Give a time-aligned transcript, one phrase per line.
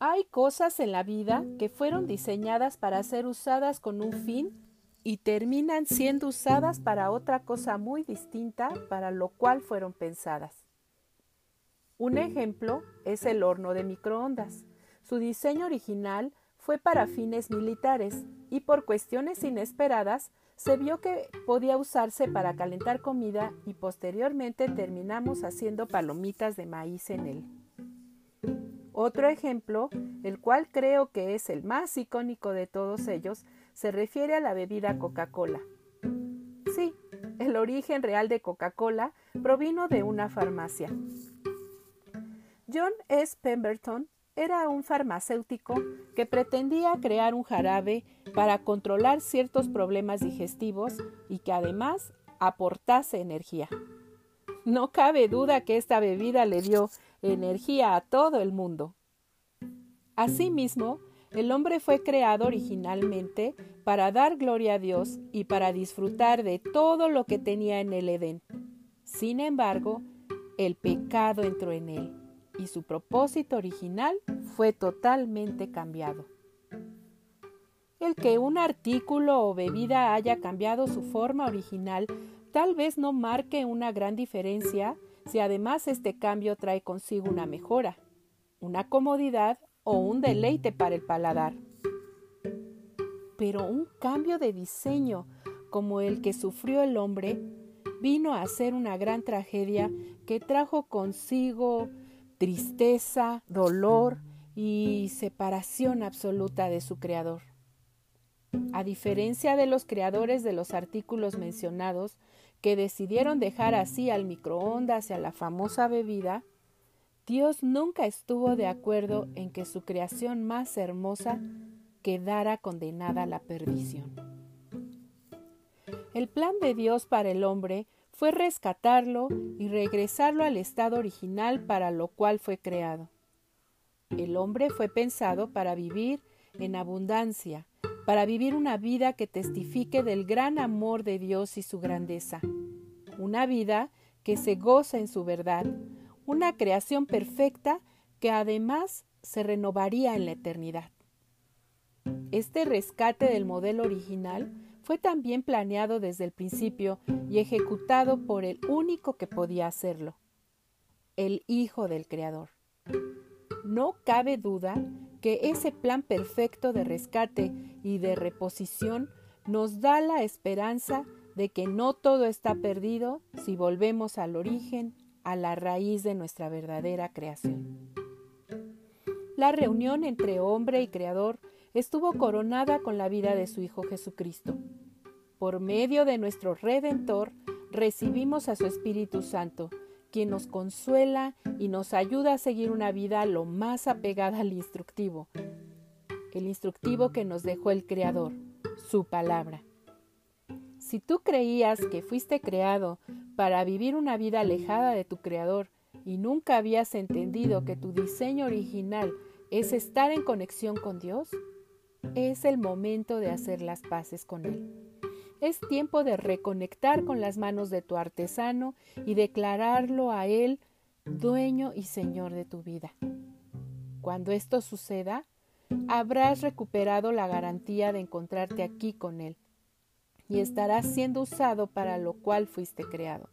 [0.00, 4.52] hay cosas en la vida que fueron diseñadas para ser usadas con un fin
[5.02, 10.64] y terminan siendo usadas para otra cosa muy distinta para lo cual fueron pensadas.
[11.96, 14.64] Un ejemplo es el horno de microondas.
[15.02, 21.76] Su diseño original fue para fines militares y por cuestiones inesperadas se vio que podía
[21.76, 27.57] usarse para calentar comida y posteriormente terminamos haciendo palomitas de maíz en él.
[29.00, 29.90] Otro ejemplo,
[30.24, 34.54] el cual creo que es el más icónico de todos ellos, se refiere a la
[34.54, 35.60] bebida Coca-Cola.
[36.74, 36.92] Sí,
[37.38, 40.88] el origen real de Coca-Cola provino de una farmacia.
[42.66, 43.36] John S.
[43.40, 45.76] Pemberton era un farmacéutico
[46.16, 48.02] que pretendía crear un jarabe
[48.34, 50.96] para controlar ciertos problemas digestivos
[51.28, 53.68] y que además aportase energía.
[54.64, 56.90] No cabe duda que esta bebida le dio
[57.22, 58.94] energía a todo el mundo.
[60.16, 66.58] Asimismo, el hombre fue creado originalmente para dar gloria a Dios y para disfrutar de
[66.58, 68.42] todo lo que tenía en el Edén.
[69.04, 70.02] Sin embargo,
[70.58, 72.12] el pecado entró en él
[72.58, 74.16] y su propósito original
[74.56, 76.26] fue totalmente cambiado.
[78.00, 82.06] El que un artículo o bebida haya cambiado su forma original
[82.52, 84.96] tal vez no marque una gran diferencia
[85.28, 87.98] si además este cambio trae consigo una mejora,
[88.60, 91.54] una comodidad o un deleite para el paladar.
[93.36, 95.26] Pero un cambio de diseño
[95.70, 97.40] como el que sufrió el hombre
[98.00, 99.90] vino a ser una gran tragedia
[100.26, 101.88] que trajo consigo
[102.38, 104.18] tristeza, dolor
[104.54, 107.47] y separación absoluta de su creador.
[108.72, 112.16] A diferencia de los creadores de los artículos mencionados,
[112.60, 116.42] que decidieron dejar así al microondas y a la famosa bebida,
[117.26, 121.40] Dios nunca estuvo de acuerdo en que su creación más hermosa
[122.02, 124.14] quedara condenada a la perdición.
[126.14, 129.28] El plan de Dios para el hombre fue rescatarlo
[129.58, 133.08] y regresarlo al estado original para lo cual fue creado.
[134.10, 136.20] El hombre fue pensado para vivir
[136.58, 137.66] en abundancia,
[138.08, 142.40] para vivir una vida que testifique del gran amor de Dios y su grandeza,
[143.18, 143.90] una vida
[144.22, 145.66] que se goza en su verdad,
[146.24, 147.82] una creación perfecta
[148.18, 150.90] que además se renovaría en la eternidad.
[152.32, 158.58] Este rescate del modelo original fue también planeado desde el principio y ejecutado por el
[158.70, 160.16] único que podía hacerlo,
[161.16, 162.48] el Hijo del Creador.
[163.64, 164.82] No cabe duda
[165.34, 167.52] ese plan perfecto de rescate
[167.82, 169.10] y de reposición
[169.46, 174.94] nos da la esperanza de que no todo está perdido si volvemos al origen,
[175.24, 177.78] a la raíz de nuestra verdadera creación.
[179.36, 181.38] La reunión entre hombre y creador
[181.74, 184.58] estuvo coronada con la vida de su Hijo Jesucristo.
[185.38, 187.32] Por medio de nuestro Redentor
[187.70, 189.70] recibimos a su Espíritu Santo,
[190.10, 195.28] quien nos consuela y nos ayuda a seguir una vida lo más apegada al instructivo,
[196.38, 198.32] el instructivo que nos dejó el Creador,
[198.88, 199.62] su palabra.
[200.78, 202.98] Si tú creías que fuiste creado
[203.36, 205.68] para vivir una vida alejada de tu Creador
[206.04, 209.12] y nunca habías entendido que tu diseño original
[209.50, 211.28] es estar en conexión con Dios,
[212.14, 214.87] es el momento de hacer las paces con Él.
[215.40, 218.74] Es tiempo de reconectar con las manos de tu artesano
[219.06, 220.58] y declararlo a Él
[221.04, 222.92] dueño y Señor de tu vida.
[224.00, 225.24] Cuando esto suceda,
[225.88, 229.36] habrás recuperado la garantía de encontrarte aquí con Él
[230.28, 233.28] y estarás siendo usado para lo cual fuiste creado.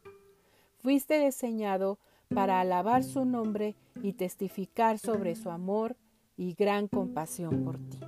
[0.77, 1.97] Fuiste diseñado
[2.33, 5.95] para alabar su nombre y testificar sobre su amor
[6.37, 7.99] y gran compasión por ti.